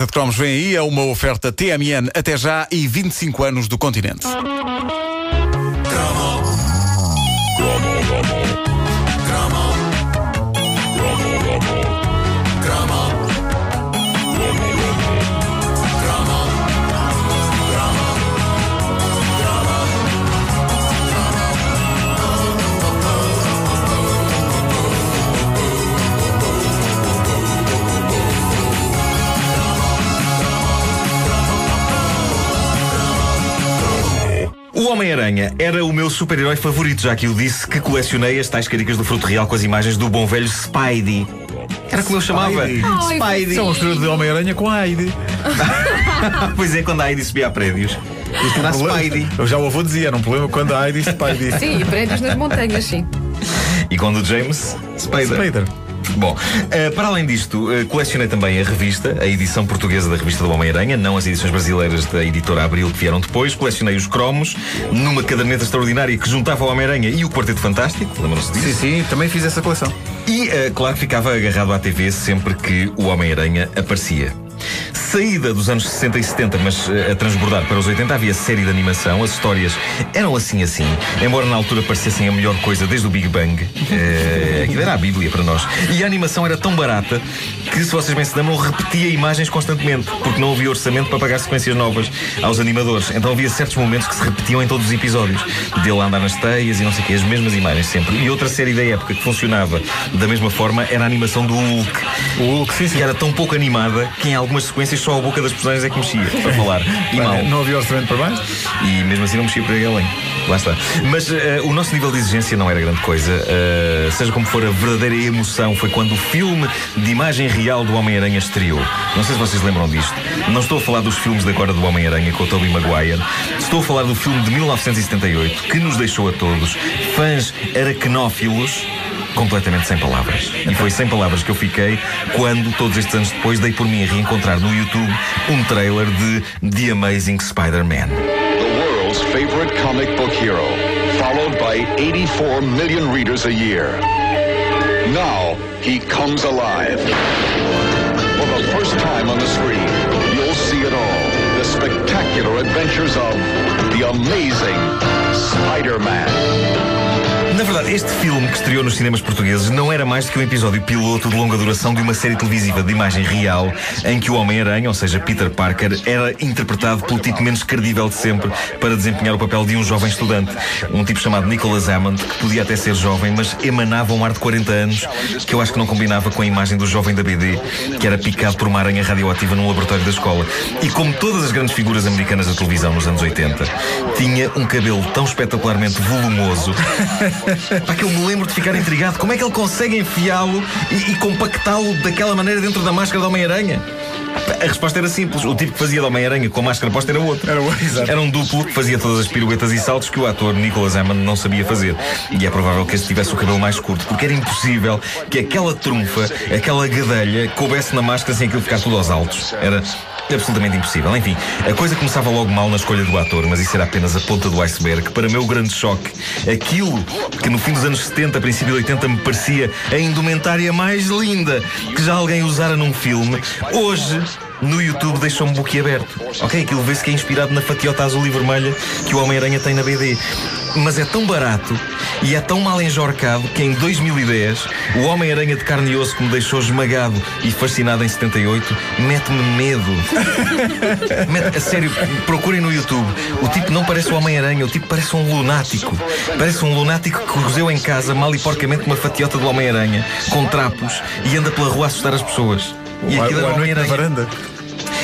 De 0.00 0.06
cromos 0.06 0.34
vem 0.34 0.48
aí, 0.48 0.76
é 0.76 0.80
uma 0.80 1.04
oferta 1.04 1.52
TMN 1.52 2.08
até 2.14 2.34
já 2.34 2.66
e 2.70 2.88
25 2.88 3.44
anos 3.44 3.68
do 3.68 3.76
continente. 3.76 4.26
Homem-Aranha 35.10 35.52
era 35.58 35.84
o 35.84 35.92
meu 35.92 36.08
super-herói 36.08 36.54
favorito, 36.54 37.02
já 37.02 37.16
que 37.16 37.26
eu 37.26 37.34
disse 37.34 37.66
que 37.66 37.80
colecionei 37.80 38.38
as 38.38 38.48
tais 38.48 38.68
caricas 38.68 38.96
do 38.96 39.02
fruto 39.02 39.26
real 39.26 39.44
com 39.46 39.56
as 39.56 39.64
imagens 39.64 39.96
do 39.96 40.08
bom 40.08 40.24
velho 40.24 40.46
Spidey. 40.46 41.26
Era 41.90 42.02
como 42.04 42.18
eu 42.18 42.20
chamava. 42.20 42.64
Spidey. 42.68 42.82
Spidey. 43.18 43.60
Um 43.60 43.70
mistura 43.70 43.96
de 43.96 44.06
Homem-Aranha 44.06 44.54
com 44.54 44.68
a 44.68 44.86
Heidi. 44.86 45.12
pois 46.54 46.76
é, 46.76 46.82
quando 46.82 47.00
a 47.00 47.10
Heidi 47.10 47.24
subia 47.24 47.48
a 47.48 47.50
prédios. 47.50 47.98
Isto 48.46 48.58
era 48.60 48.68
a 48.68 48.72
Spidey. 48.72 49.26
Eu 49.36 49.46
já 49.48 49.58
o 49.58 49.66
avô 49.66 49.82
dizia, 49.82 50.08
era 50.08 50.16
um 50.16 50.22
problema 50.22 50.48
quando 50.48 50.74
a 50.74 50.86
Heidi 50.86 51.00
Spidey. 51.00 51.58
Sim, 51.58 51.84
prédios 51.86 52.20
nas 52.20 52.36
montanhas, 52.36 52.84
sim. 52.84 53.04
E 53.90 53.98
quando 53.98 54.18
o 54.18 54.24
James 54.24 54.76
Spider. 54.96 55.26
Spider. 55.26 55.64
Bom, 56.16 56.36
eh, 56.70 56.90
para 56.90 57.08
além 57.08 57.26
disto, 57.26 57.72
eh, 57.72 57.84
colecionei 57.84 58.28
também 58.28 58.60
a 58.60 58.64
revista, 58.64 59.16
a 59.20 59.26
edição 59.26 59.66
portuguesa 59.66 60.08
da 60.08 60.16
revista 60.16 60.44
do 60.44 60.50
Homem-Aranha, 60.50 60.96
não 60.96 61.16
as 61.16 61.26
edições 61.26 61.50
brasileiras 61.50 62.04
da 62.06 62.24
editora 62.24 62.64
Abril 62.64 62.90
que 62.90 62.98
vieram 62.98 63.20
depois. 63.20 63.54
Colecionei 63.54 63.96
os 63.96 64.06
cromos 64.06 64.56
numa 64.92 65.22
caderneta 65.22 65.64
extraordinária 65.64 66.16
que 66.16 66.28
juntava 66.28 66.64
o 66.64 66.68
Homem-Aranha 66.68 67.08
e 67.08 67.24
o 67.24 67.30
Quarteto 67.30 67.60
Fantástico, 67.60 68.10
lembram-se 68.20 68.52
disso? 68.52 68.80
Sim, 68.80 69.02
sim, 69.02 69.04
também 69.08 69.28
fiz 69.28 69.44
essa 69.44 69.62
coleção. 69.62 69.92
E, 70.26 70.48
eh, 70.48 70.72
claro, 70.74 70.96
ficava 70.96 71.34
agarrado 71.34 71.72
à 71.72 71.78
TV 71.78 72.12
sempre 72.12 72.54
que 72.54 72.92
o 72.96 73.04
Homem-Aranha 73.04 73.68
aparecia. 73.76 74.32
Saída 75.10 75.52
dos 75.52 75.68
anos 75.68 75.88
60 75.88 76.20
e 76.20 76.22
70, 76.22 76.58
mas 76.58 76.88
eh, 76.88 77.10
a 77.10 77.16
transbordar 77.16 77.66
para 77.66 77.76
os 77.76 77.84
80, 77.88 78.14
havia 78.14 78.32
série 78.32 78.62
de 78.62 78.70
animação. 78.70 79.24
As 79.24 79.32
histórias 79.32 79.76
eram 80.14 80.36
assim 80.36 80.62
assim, 80.62 80.86
embora 81.20 81.46
na 81.46 81.56
altura 81.56 81.82
parecessem 81.82 82.28
a 82.28 82.32
melhor 82.32 82.54
coisa 82.60 82.86
desde 82.86 83.08
o 83.08 83.10
Big 83.10 83.26
Bang. 83.26 83.68
Eh, 83.90 84.62
aquilo 84.66 84.80
era 84.80 84.94
a 84.94 84.96
Bíblia 84.96 85.28
para 85.28 85.42
nós. 85.42 85.66
E 85.90 86.04
a 86.04 86.06
animação 86.06 86.46
era 86.46 86.56
tão 86.56 86.76
barata 86.76 87.20
que, 87.72 87.84
se 87.84 87.90
vocês 87.90 88.14
bem 88.14 88.24
se 88.24 88.36
lembram, 88.36 88.54
repetia 88.54 89.08
imagens 89.08 89.50
constantemente, 89.50 90.08
porque 90.22 90.40
não 90.40 90.52
havia 90.52 90.70
orçamento 90.70 91.10
para 91.10 91.18
pagar 91.18 91.40
sequências 91.40 91.74
novas 91.74 92.08
aos 92.40 92.60
animadores. 92.60 93.10
Então 93.10 93.32
havia 93.32 93.50
certos 93.50 93.74
momentos 93.74 94.06
que 94.06 94.14
se 94.14 94.22
repetiam 94.22 94.62
em 94.62 94.68
todos 94.68 94.86
os 94.86 94.92
episódios. 94.92 95.42
Dele 95.82 96.00
a 96.00 96.04
andar 96.04 96.20
nas 96.20 96.36
teias 96.36 96.78
e 96.78 96.84
não 96.84 96.92
sei 96.92 97.02
o 97.02 97.06
quê, 97.08 97.14
as 97.14 97.24
mesmas 97.24 97.54
imagens 97.54 97.86
sempre. 97.86 98.14
E 98.16 98.30
outra 98.30 98.48
série 98.48 98.72
da 98.72 98.84
época 98.84 99.12
que 99.12 99.22
funcionava 99.24 99.82
da 100.14 100.28
mesma 100.28 100.50
forma 100.50 100.84
era 100.84 101.02
a 101.02 101.06
animação 101.06 101.44
do 101.44 101.54
Hulk. 101.54 102.00
O 102.38 102.42
Hulk, 102.44 102.74
sim, 102.74 102.86
sim. 102.86 102.96
Que 102.98 103.02
era 103.02 103.12
tão 103.12 103.32
pouco 103.32 103.56
animada 103.56 104.08
que 104.20 104.28
em 104.28 104.36
algumas 104.36 104.64
sequências 104.64 104.99
só 105.00 105.18
a 105.18 105.20
boca 105.20 105.40
das 105.40 105.52
personagens 105.52 105.84
é 105.84 105.90
que 105.90 105.96
mexia 105.96 106.42
para 106.42 106.52
falar. 106.52 106.80
E 107.12 107.16
mal. 107.16 107.42
Não 107.44 107.60
havia 107.60 107.78
orçamento 107.78 108.08
para 108.08 108.16
mais? 108.16 108.40
E 108.82 109.02
mesmo 109.04 109.24
assim 109.24 109.36
não 109.36 109.44
mexia 109.44 109.62
para 109.62 109.74
além. 109.74 110.06
Lá 110.48 110.56
está. 110.56 110.76
Mas 111.10 111.30
eh, 111.30 111.60
o 111.62 111.72
nosso 111.72 111.92
nível 111.92 112.10
de 112.10 112.18
exigência 112.18 112.56
não 112.56 112.70
era 112.70 112.80
grande 112.80 113.00
coisa. 113.00 113.32
Eh, 113.46 114.08
seja 114.12 114.32
como 114.32 114.46
for, 114.46 114.64
a 114.64 114.70
verdadeira 114.70 115.14
emoção 115.14 115.74
foi 115.74 115.88
quando 115.90 116.12
o 116.12 116.16
filme 116.16 116.68
de 116.96 117.10
imagem 117.10 117.48
real 117.48 117.84
do 117.84 117.94
Homem-Aranha 117.94 118.38
estreou. 118.38 118.80
Não 119.16 119.24
sei 119.24 119.34
se 119.34 119.40
vocês 119.40 119.62
lembram 119.62 119.88
disto. 119.88 120.14
Não 120.48 120.60
estou 120.60 120.78
a 120.78 120.80
falar 120.80 121.00
dos 121.00 121.16
filmes 121.18 121.44
de 121.44 121.50
agora 121.50 121.72
do 121.72 121.84
Homem-Aranha 121.84 122.32
com 122.32 122.44
o 122.44 122.46
Tobey 122.46 122.68
Maguire. 122.70 123.22
Estou 123.58 123.80
a 123.80 123.82
falar 123.82 124.02
do 124.02 124.14
filme 124.14 124.40
de 124.42 124.50
1978 124.50 125.62
que 125.64 125.78
nos 125.78 125.96
deixou 125.96 126.28
a 126.28 126.32
todos, 126.32 126.76
fãs 127.14 127.54
aracnófilos, 127.74 128.86
completamente 129.34 129.86
sem 129.86 129.98
palavras. 129.98 130.50
E 130.68 130.74
foi 130.74 130.90
sem 130.90 131.06
palavras 131.06 131.42
que 131.42 131.50
eu 131.50 131.54
fiquei 131.54 131.98
quando, 132.36 132.72
todos 132.76 132.96
estes 132.96 133.14
anos 133.14 133.30
depois, 133.30 133.58
dei 133.58 133.72
por 133.72 133.86
mim 133.86 134.02
a 134.04 134.06
reencontrar 134.06 134.58
no 134.60 134.74
YouTube 134.74 135.12
um 135.50 135.64
trailer 135.64 136.06
de 136.06 136.42
The 136.70 136.90
Amazing 136.92 137.38
Spider-Man. 137.40 138.08
the 138.08 138.78
world's 138.78 139.22
favorite 139.32 139.74
comic 139.76 140.16
book 140.16 140.30
hero, 140.30 140.64
followed 141.18 141.58
by 141.58 141.86
84 141.98 142.60
million 142.60 143.10
readers 143.10 143.46
a 143.46 143.52
year. 143.52 143.98
Now 145.12 145.54
he 145.80 145.98
comes 145.98 146.44
alive. 146.44 147.00
For 147.00 148.46
the 148.46 148.68
first 148.72 148.98
time 148.98 149.28
on 149.28 149.38
the 149.38 149.46
screen, 149.46 149.88
you'll 150.34 150.54
see 150.54 150.82
it 150.82 150.92
all. 150.92 151.58
The 151.58 151.64
spectacular 151.64 152.58
adventures 152.58 153.16
of 153.16 153.34
the 153.92 154.08
amazing 154.10 154.80
Spider-Man. 155.34 156.79
Este 157.86 158.08
filme 158.20 158.46
que 158.48 158.56
estreou 158.56 158.84
nos 158.84 158.96
cinemas 158.96 159.20
portugueses 159.20 159.70
não 159.70 159.92
era 159.92 160.04
mais 160.04 160.26
do 160.26 160.32
que 160.32 160.38
um 160.38 160.42
episódio 160.42 160.80
piloto 160.82 161.28
de 161.28 161.36
longa 161.36 161.56
duração 161.56 161.94
de 161.94 162.00
uma 162.00 162.14
série 162.14 162.36
televisiva 162.36 162.82
de 162.82 162.92
imagem 162.92 163.24
real 163.24 163.72
em 164.04 164.20
que 164.20 164.30
o 164.30 164.34
Homem-Aranha, 164.34 164.88
ou 164.88 164.94
seja, 164.94 165.18
Peter 165.18 165.50
Parker, 165.50 165.98
era 166.06 166.32
interpretado 166.40 167.02
pelo 167.04 167.18
tipo 167.18 167.42
menos 167.42 167.62
credível 167.62 168.08
de 168.08 168.14
sempre 168.14 168.50
para 168.78 168.96
desempenhar 168.96 169.34
o 169.34 169.38
papel 169.38 169.64
de 169.64 169.76
um 169.76 169.82
jovem 169.82 170.08
estudante. 170.08 170.52
Um 170.92 171.04
tipo 171.04 171.20
chamado 171.20 171.46
Nicholas 171.46 171.88
Hammond, 171.88 172.22
que 172.22 172.38
podia 172.38 172.62
até 172.62 172.76
ser 172.76 172.94
jovem, 172.94 173.32
mas 173.36 173.56
emanava 173.62 174.12
um 174.12 174.24
ar 174.24 174.32
de 174.32 174.38
40 174.38 174.72
anos 174.72 175.06
que 175.46 175.54
eu 175.54 175.60
acho 175.60 175.72
que 175.72 175.78
não 175.78 175.86
combinava 175.86 176.30
com 176.30 176.42
a 176.42 176.46
imagem 176.46 176.76
do 176.76 176.86
jovem 176.86 177.14
da 177.14 177.22
BD, 177.22 177.58
que 177.98 178.06
era 178.06 178.18
picado 178.18 178.56
por 178.56 178.68
uma 178.68 178.78
aranha 178.78 179.02
radioativa 179.02 179.54
num 179.54 179.66
laboratório 179.66 180.04
da 180.04 180.10
escola. 180.10 180.46
E 180.82 180.88
como 180.90 181.12
todas 181.14 181.44
as 181.44 181.52
grandes 181.52 181.74
figuras 181.74 182.06
americanas 182.06 182.46
da 182.46 182.54
televisão 182.54 182.92
nos 182.92 183.06
anos 183.06 183.22
80, 183.22 183.64
tinha 184.16 184.50
um 184.56 184.66
cabelo 184.66 185.04
tão 185.12 185.24
espetacularmente 185.24 186.00
volumoso 186.02 186.74
Pá, 187.86 187.94
que 187.94 188.02
eu 188.02 188.10
me 188.10 188.26
lembro 188.26 188.46
de 188.46 188.52
ficar 188.52 188.74
intrigado. 188.74 189.18
Como 189.18 189.32
é 189.32 189.36
que 189.36 189.44
ele 189.44 189.52
consegue 189.52 189.98
enfiá-lo 189.98 190.62
e, 190.90 191.12
e 191.12 191.14
compactá-lo 191.16 191.94
daquela 192.02 192.34
maneira 192.34 192.60
dentro 192.60 192.82
da 192.82 192.92
máscara 192.92 193.20
do 193.20 193.28
Homem-Aranha? 193.28 193.80
A 194.60 194.66
resposta 194.66 194.98
era 194.98 195.08
simples. 195.08 195.44
O 195.44 195.54
tipo 195.54 195.72
que 195.72 195.78
fazia 195.78 196.00
de 196.00 196.06
Homem-Aranha 196.06 196.50
com 196.50 196.60
a 196.60 196.62
máscara 196.64 196.92
posta 196.92 197.12
era 197.12 197.20
outro. 197.20 197.50
Era. 197.50 197.60
Era 198.10 198.20
um 198.20 198.28
duplo 198.28 198.64
que 198.64 198.72
fazia 198.72 198.98
todas 198.98 199.20
as 199.20 199.28
piruetas 199.28 199.72
e 199.72 199.78
saltos 199.78 200.10
que 200.10 200.18
o 200.18 200.26
ator 200.26 200.54
Nicholas 200.54 200.96
Hammond 200.96 201.20
não 201.20 201.36
sabia 201.36 201.64
fazer. 201.64 201.94
E 202.30 202.44
é 202.44 202.50
provável 202.50 202.84
que 202.84 202.94
este 202.94 203.06
tivesse 203.06 203.32
o 203.32 203.36
cabelo 203.36 203.58
mais 203.58 203.78
curto, 203.78 204.04
porque 204.06 204.24
era 204.24 204.34
impossível 204.34 205.00
que 205.28 205.38
aquela 205.38 205.74
trunfa, 205.74 206.28
aquela 206.54 206.86
gadelha, 206.88 207.48
coubesse 207.50 207.94
na 207.94 208.02
máscara 208.02 208.36
sem 208.36 208.48
aquilo 208.48 208.62
ficar 208.62 208.80
tudo 208.80 208.96
aos 208.96 209.10
altos. 209.10 209.54
Era 209.54 209.82
absolutamente 210.34 210.76
impossível. 210.76 211.16
Enfim, 211.16 211.36
a 211.68 211.72
coisa 211.74 211.94
começava 211.96 212.30
logo 212.30 212.50
mal 212.50 212.68
na 212.68 212.76
escolha 212.76 213.04
do 213.04 213.16
ator, 213.18 213.46
mas 213.46 213.60
isso 213.60 213.74
era 213.76 213.84
apenas 213.84 214.16
a 214.16 214.20
ponta 214.20 214.48
do 214.48 214.60
iceberg. 214.62 215.10
Para 215.10 215.28
meu 215.28 215.46
grande 215.46 215.72
choque, 215.72 216.10
aquilo 216.50 217.02
que 217.42 217.48
no 217.48 217.58
fim 217.58 217.72
dos 217.72 217.84
anos 217.84 218.00
70, 218.06 218.40
princípio 218.40 218.74
de 218.74 218.80
80, 218.80 219.08
me 219.08 219.16
parecia 219.18 219.70
a 219.90 219.98
indumentária 219.98 220.72
mais 220.72 221.06
linda 221.06 221.62
que 221.94 222.02
já 222.02 222.14
alguém 222.14 222.42
usara 222.42 222.76
num 222.76 222.92
filme, 222.92 223.40
hoje 223.72 224.20
no 224.62 224.80
YouTube 224.80 225.18
deixou-me 225.18 225.54
boquiaberto. 225.54 226.20
Ok, 226.42 226.62
aquilo 226.62 226.82
vê-se 226.82 227.02
que 227.02 227.10
é 227.10 227.14
inspirado 227.14 227.52
na 227.52 227.60
fatiota 227.60 228.04
azul 228.04 228.26
e 228.26 228.30
vermelha 228.30 228.74
que 229.06 229.14
o 229.14 229.22
Homem-Aranha 229.22 229.58
tem 229.58 229.74
na 229.74 229.82
BD. 229.82 230.16
Mas 230.76 230.98
é 230.98 231.04
tão 231.04 231.26
barato 231.26 231.78
e 232.22 232.34
é 232.34 232.40
tão 232.40 232.60
mal 232.60 232.80
enjorcado 232.80 233.42
que 233.48 233.62
em 233.62 233.72
2010 233.72 234.66
o 234.96 235.00
Homem-Aranha 235.02 235.56
de 235.56 235.64
carne 235.64 235.90
e 235.92 235.96
osso 235.96 236.14
que 236.16 236.22
me 236.22 236.28
deixou 236.30 236.60
esmagado 236.60 237.20
e 237.42 237.50
fascinado 237.50 238.04
em 238.04 238.08
78 238.08 238.76
mete-me 239.00 239.42
medo. 239.56 239.90
Mete- 241.28 241.56
a 241.56 241.60
sério, 241.60 241.90
procurem 242.26 242.60
no 242.60 242.72
YouTube. 242.72 243.06
O 243.42 243.48
tipo 243.48 243.70
não 243.72 243.84
parece 243.84 244.10
o 244.10 244.14
Homem-Aranha, 244.16 244.64
o 244.64 244.68
tipo 244.68 244.86
parece 244.86 245.14
um 245.16 245.22
lunático. 245.36 245.96
Parece 246.38 246.64
um 246.64 246.74
lunático 246.74 247.18
que 247.20 247.26
cozeu 247.42 247.70
em 247.70 247.78
casa 247.78 248.14
mal 248.14 248.34
e 248.34 248.38
porcamente 248.38 248.84
uma 248.86 248.96
fatiota 248.96 249.38
do 249.38 249.48
Homem-Aranha 249.48 250.04
com 250.30 250.46
trapos 250.46 251.02
e 251.24 251.36
anda 251.36 251.50
pela 251.50 251.68
rua 251.68 251.86
a 251.86 251.88
assustar 251.88 252.14
as 252.14 252.22
pessoas. 252.22 252.74
E 253.08 253.18
aquilo 253.18 253.40
era 253.40 253.48
o 253.48 253.54
Homem-Aranha. 253.56 253.88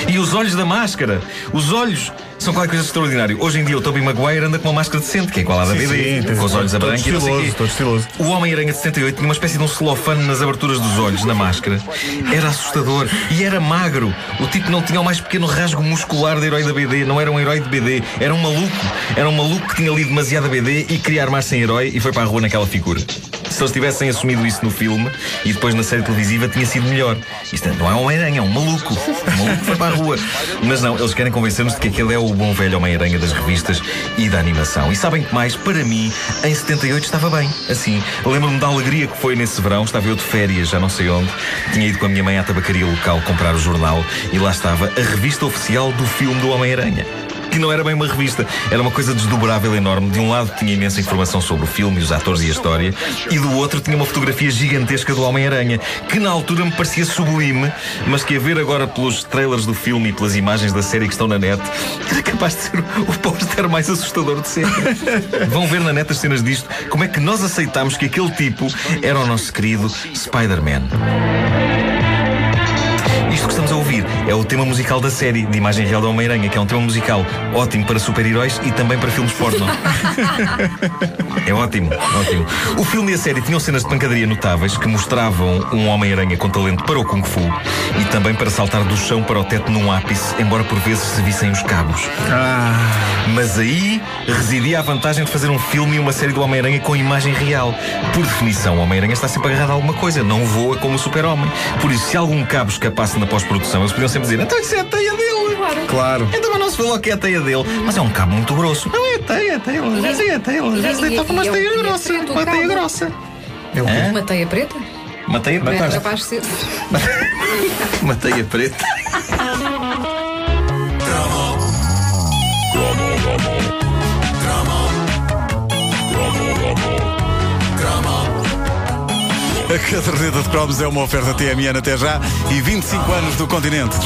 E 0.08 0.18
os 0.18 0.32
olhos 0.34 0.54
da 0.54 0.64
máscara. 0.64 1.20
Os 1.52 1.72
olhos 1.72 2.12
são 2.38 2.52
qualquer 2.52 2.68
coisa 2.68 2.82
de 2.82 2.88
extraordinário. 2.88 3.42
Hoje 3.42 3.58
em 3.58 3.64
dia 3.64 3.76
o 3.76 3.80
Tobey 3.80 4.02
Maguire 4.02 4.44
anda 4.44 4.58
com 4.58 4.68
uma 4.68 4.74
máscara 4.74 5.00
decente, 5.00 5.32
que 5.32 5.40
é 5.40 5.42
igual 5.42 5.58
à 5.58 5.64
da 5.64 5.74
BD, 5.74 6.22
sim, 6.22 6.34
com 6.36 6.44
os 6.44 6.54
olhos 6.54 6.74
a 6.74 6.78
branco 6.78 7.08
e 7.08 7.10
não 7.10 7.18
estiloso, 7.18 7.42
quê. 7.42 7.54
todo 7.56 7.66
estiloso. 7.66 8.08
O 8.18 8.28
Homem-Aranha 8.28 8.72
de 8.72 8.78
78 8.78 9.16
tinha 9.16 9.26
uma 9.26 9.32
espécie 9.32 9.58
de 9.58 9.64
um 9.64 9.68
celofane 9.68 10.24
nas 10.24 10.40
aberturas 10.40 10.78
dos 10.78 10.98
olhos, 10.98 11.24
na 11.24 11.34
máscara. 11.34 11.80
Era 12.32 12.48
assustador. 12.48 13.08
E 13.30 13.42
era 13.42 13.58
magro. 13.60 14.14
O 14.38 14.46
tipo 14.46 14.70
não 14.70 14.80
tinha 14.80 15.00
o 15.00 15.04
mais 15.04 15.20
pequeno 15.20 15.46
rasgo 15.46 15.82
muscular 15.82 16.38
de 16.38 16.46
herói 16.46 16.62
da 16.62 16.72
BD. 16.72 17.04
Não 17.04 17.20
era 17.20 17.30
um 17.30 17.40
herói 17.40 17.60
de 17.60 17.68
BD. 17.68 18.02
Era 18.20 18.32
um 18.32 18.38
maluco. 18.38 18.86
Era 19.16 19.28
um 19.28 19.32
maluco 19.32 19.66
que 19.68 19.76
tinha 19.76 19.90
lido 19.90 20.08
demasiado 20.08 20.46
a 20.46 20.48
BD 20.48 20.86
e 20.88 20.98
queria 20.98 21.22
armar-se 21.24 21.56
em 21.56 21.62
herói 21.62 21.90
e 21.92 21.98
foi 21.98 22.12
para 22.12 22.22
a 22.22 22.26
rua 22.26 22.40
naquela 22.40 22.66
figura. 22.66 23.00
Se 23.56 23.62
eles 23.62 23.72
tivessem 23.72 24.10
assumido 24.10 24.46
isso 24.46 24.62
no 24.62 24.70
filme 24.70 25.10
e 25.42 25.50
depois 25.50 25.74
na 25.74 25.82
série 25.82 26.02
televisiva 26.02 26.46
tinha 26.46 26.66
sido 26.66 26.86
melhor. 26.86 27.16
Isto 27.50 27.70
não 27.70 27.90
é 27.90 27.94
um 27.94 28.02
Homem-Aranha, 28.02 28.40
é 28.40 28.42
um 28.42 28.48
maluco. 28.48 28.92
Um 28.92 29.44
maluco 29.44 29.64
foi 29.64 29.76
para 29.76 29.94
a 29.94 29.96
rua. 29.96 30.18
Mas 30.62 30.82
não, 30.82 30.98
eles 30.98 31.14
querem 31.14 31.32
convencer-nos 31.32 31.72
de 31.72 31.80
que 31.80 31.88
aquele 31.88 32.12
é 32.12 32.18
o 32.18 32.28
bom 32.34 32.52
velho 32.52 32.76
Homem-Aranha 32.76 33.18
das 33.18 33.32
revistas 33.32 33.80
e 34.18 34.28
da 34.28 34.38
animação. 34.38 34.92
E 34.92 34.96
sabem 34.96 35.22
que 35.22 35.34
mais? 35.34 35.56
Para 35.56 35.82
mim, 35.86 36.12
em 36.44 36.54
78 36.54 37.02
estava 37.02 37.30
bem. 37.30 37.48
Assim, 37.70 38.02
lembro-me 38.26 38.60
da 38.60 38.66
alegria 38.66 39.06
que 39.06 39.16
foi 39.16 39.34
nesse 39.34 39.58
verão. 39.62 39.84
Estava 39.84 40.06
eu 40.06 40.16
de 40.16 40.22
férias, 40.22 40.68
já 40.68 40.78
não 40.78 40.90
sei 40.90 41.08
onde. 41.08 41.32
Tinha 41.72 41.88
ido 41.88 41.98
com 41.98 42.04
a 42.04 42.08
minha 42.10 42.22
mãe 42.22 42.36
à 42.36 42.44
tabacaria 42.44 42.84
local 42.84 43.22
comprar 43.22 43.54
o 43.54 43.58
jornal 43.58 44.04
e 44.34 44.38
lá 44.38 44.50
estava 44.50 44.88
a 44.88 45.00
revista 45.00 45.46
oficial 45.46 45.90
do 45.92 46.04
filme 46.04 46.38
do 46.42 46.50
Homem-Aranha 46.50 47.06
que 47.56 47.58
não 47.58 47.72
era 47.72 47.82
bem 47.82 47.94
uma 47.94 48.06
revista, 48.06 48.46
era 48.70 48.82
uma 48.82 48.90
coisa 48.90 49.14
desdobrável 49.14 49.74
enorme. 49.74 50.10
De 50.10 50.18
um 50.18 50.28
lado 50.28 50.52
tinha 50.58 50.74
imensa 50.74 51.00
informação 51.00 51.40
sobre 51.40 51.64
o 51.64 51.66
filme, 51.66 51.98
os 52.00 52.12
atores 52.12 52.42
e 52.42 52.48
a 52.48 52.50
história, 52.50 52.94
e 53.30 53.38
do 53.38 53.50
outro 53.56 53.80
tinha 53.80 53.96
uma 53.96 54.04
fotografia 54.04 54.50
gigantesca 54.50 55.14
do 55.14 55.22
Homem-Aranha, 55.22 55.80
que 56.06 56.18
na 56.18 56.28
altura 56.28 56.66
me 56.66 56.72
parecia 56.72 57.06
sublime, 57.06 57.72
mas 58.08 58.22
que 58.22 58.36
a 58.36 58.38
ver 58.38 58.58
agora 58.58 58.86
pelos 58.86 59.24
trailers 59.24 59.64
do 59.64 59.72
filme 59.72 60.10
e 60.10 60.12
pelas 60.12 60.36
imagens 60.36 60.70
da 60.70 60.82
série 60.82 61.06
que 61.06 61.14
estão 61.14 61.26
na 61.26 61.38
net, 61.38 61.62
era 62.10 62.22
capaz 62.22 62.56
de 62.56 62.62
ser 62.64 62.78
o 63.08 63.18
póster 63.20 63.66
mais 63.70 63.88
assustador 63.88 64.42
de 64.42 64.48
sempre. 64.48 64.94
Vão 65.48 65.66
ver 65.66 65.80
na 65.80 65.94
net 65.94 66.12
as 66.12 66.18
cenas 66.18 66.42
disto, 66.42 66.68
como 66.90 67.04
é 67.04 67.08
que 67.08 67.20
nós 67.20 67.42
aceitámos 67.42 67.96
que 67.96 68.04
aquele 68.04 68.30
tipo 68.32 68.66
era 69.02 69.18
o 69.18 69.26
nosso 69.26 69.50
querido 69.50 69.88
Spider-Man. 70.14 70.82
Isto 73.32 73.46
que 73.46 73.52
estamos 73.52 73.72
a 73.72 73.76
ouvir 73.76 73.95
é 74.26 74.34
o 74.34 74.44
tema 74.44 74.64
musical 74.64 75.00
da 75.00 75.10
série 75.10 75.46
de 75.46 75.56
imagem 75.56 75.86
real 75.86 76.00
da 76.00 76.08
Homem-Aranha, 76.08 76.48
que 76.48 76.58
é 76.58 76.60
um 76.60 76.66
tema 76.66 76.80
musical 76.80 77.24
ótimo 77.54 77.86
para 77.86 77.98
super-heróis 77.98 78.60
e 78.64 78.72
também 78.72 78.98
para 78.98 79.10
filmes 79.10 79.32
porno. 79.32 79.66
é 81.46 81.52
ótimo, 81.52 81.90
ótimo. 82.20 82.46
O 82.76 82.84
filme 82.84 83.12
e 83.12 83.14
a 83.14 83.18
série 83.18 83.40
tinham 83.40 83.60
cenas 83.60 83.82
de 83.82 83.88
pancadaria 83.88 84.26
notáveis 84.26 84.76
que 84.76 84.88
mostravam 84.88 85.66
um 85.72 85.86
Homem-Aranha 85.88 86.36
com 86.36 86.48
talento 86.48 86.84
para 86.84 86.98
o 86.98 87.04
Kung 87.04 87.22
Fu 87.22 87.40
e 88.00 88.04
também 88.06 88.34
para 88.34 88.50
saltar 88.50 88.82
do 88.84 88.96
chão 88.96 89.22
para 89.22 89.38
o 89.38 89.44
teto 89.44 89.70
num 89.70 89.90
ápice, 89.92 90.34
embora 90.40 90.64
por 90.64 90.78
vezes 90.80 91.04
se 91.04 91.22
vissem 91.22 91.50
os 91.50 91.62
cabos. 91.62 92.02
Mas 93.34 93.58
aí 93.58 94.00
residia 94.26 94.80
a 94.80 94.82
vantagem 94.82 95.24
de 95.24 95.30
fazer 95.30 95.50
um 95.50 95.58
filme 95.58 95.96
e 95.96 95.98
uma 95.98 96.12
série 96.12 96.32
do 96.32 96.40
Homem-Aranha 96.40 96.80
com 96.80 96.96
imagem 96.96 97.32
real. 97.32 97.74
Por 98.12 98.24
definição, 98.24 98.78
o 98.78 98.80
Homem-Aranha 98.80 99.12
está 99.12 99.28
sempre 99.28 99.48
agarrado 99.48 99.70
a 99.70 99.72
alguma 99.74 99.94
coisa, 99.94 100.22
não 100.22 100.44
voa 100.44 100.76
como 100.78 100.94
o 100.94 100.98
super-homem. 100.98 101.50
Por 101.80 101.92
isso, 101.92 102.06
se 102.06 102.16
algum 102.16 102.44
cabo 102.44 102.70
escapasse 102.70 103.18
na 103.18 103.26
pós-produção, 103.26 103.82
eles 103.82 103.92
podiam 103.92 104.08
sempre 104.16 104.28
dizer: 104.28 104.40
então 104.42 104.58
isso 104.60 104.74
é 104.74 104.80
a 104.80 104.84
teia 104.84 105.14
dele. 105.14 105.56
Claro. 105.56 105.80
Claro. 105.88 106.28
Então 106.32 106.50
mas 106.50 106.60
não 106.60 106.70
se 106.70 106.76
vê 106.76 106.82
logo 106.84 107.00
que 107.00 107.10
é 107.10 107.12
a 107.12 107.16
teia 107.16 107.40
dele. 107.40 107.64
Mas 107.84 107.96
é 107.96 108.00
um 108.00 108.10
cabo 108.10 108.32
muito 108.34 108.54
grosso. 108.54 108.88
Não 108.88 109.06
é 109.06 109.14
a 109.16 109.18
teia, 109.18 109.52
é 109.52 109.54
a 109.56 109.60
teia. 109.60 109.82
Às 109.84 110.00
vezes 110.00 110.20
é 110.28 110.34
a 110.34 110.40
teia. 110.40 110.62
Às 110.64 110.80
vezes 110.80 111.02
E- 111.02 111.06
está 111.08 111.24
com 111.24 111.32
uma 111.32 111.42
teia 111.42 111.76
grossa. 111.76 112.12
Uma 112.12 112.46
teia 112.46 112.66
grossa. 112.68 113.12
É 113.74 113.82
Uma 113.82 114.22
teia 114.22 114.46
preta? 114.46 114.74
Uma 115.28 115.40
teia 115.40 115.56
É 115.56 115.60
preta. 115.60 115.88
capaz 115.88 116.20
de 116.20 116.24
ser. 116.24 116.42
Uma 118.02 118.14
teia 118.14 118.44
preta. 118.44 118.76
caderneta 129.90 130.42
de 130.42 130.48
cromos 130.48 130.80
é 130.80 130.86
uma 130.86 131.02
oferta 131.02 131.32
TMN 131.34 131.78
até 131.78 131.96
já 131.96 132.20
e 132.50 132.60
25 132.60 133.12
anos 133.12 133.36
do 133.36 133.46
continente. 133.46 133.96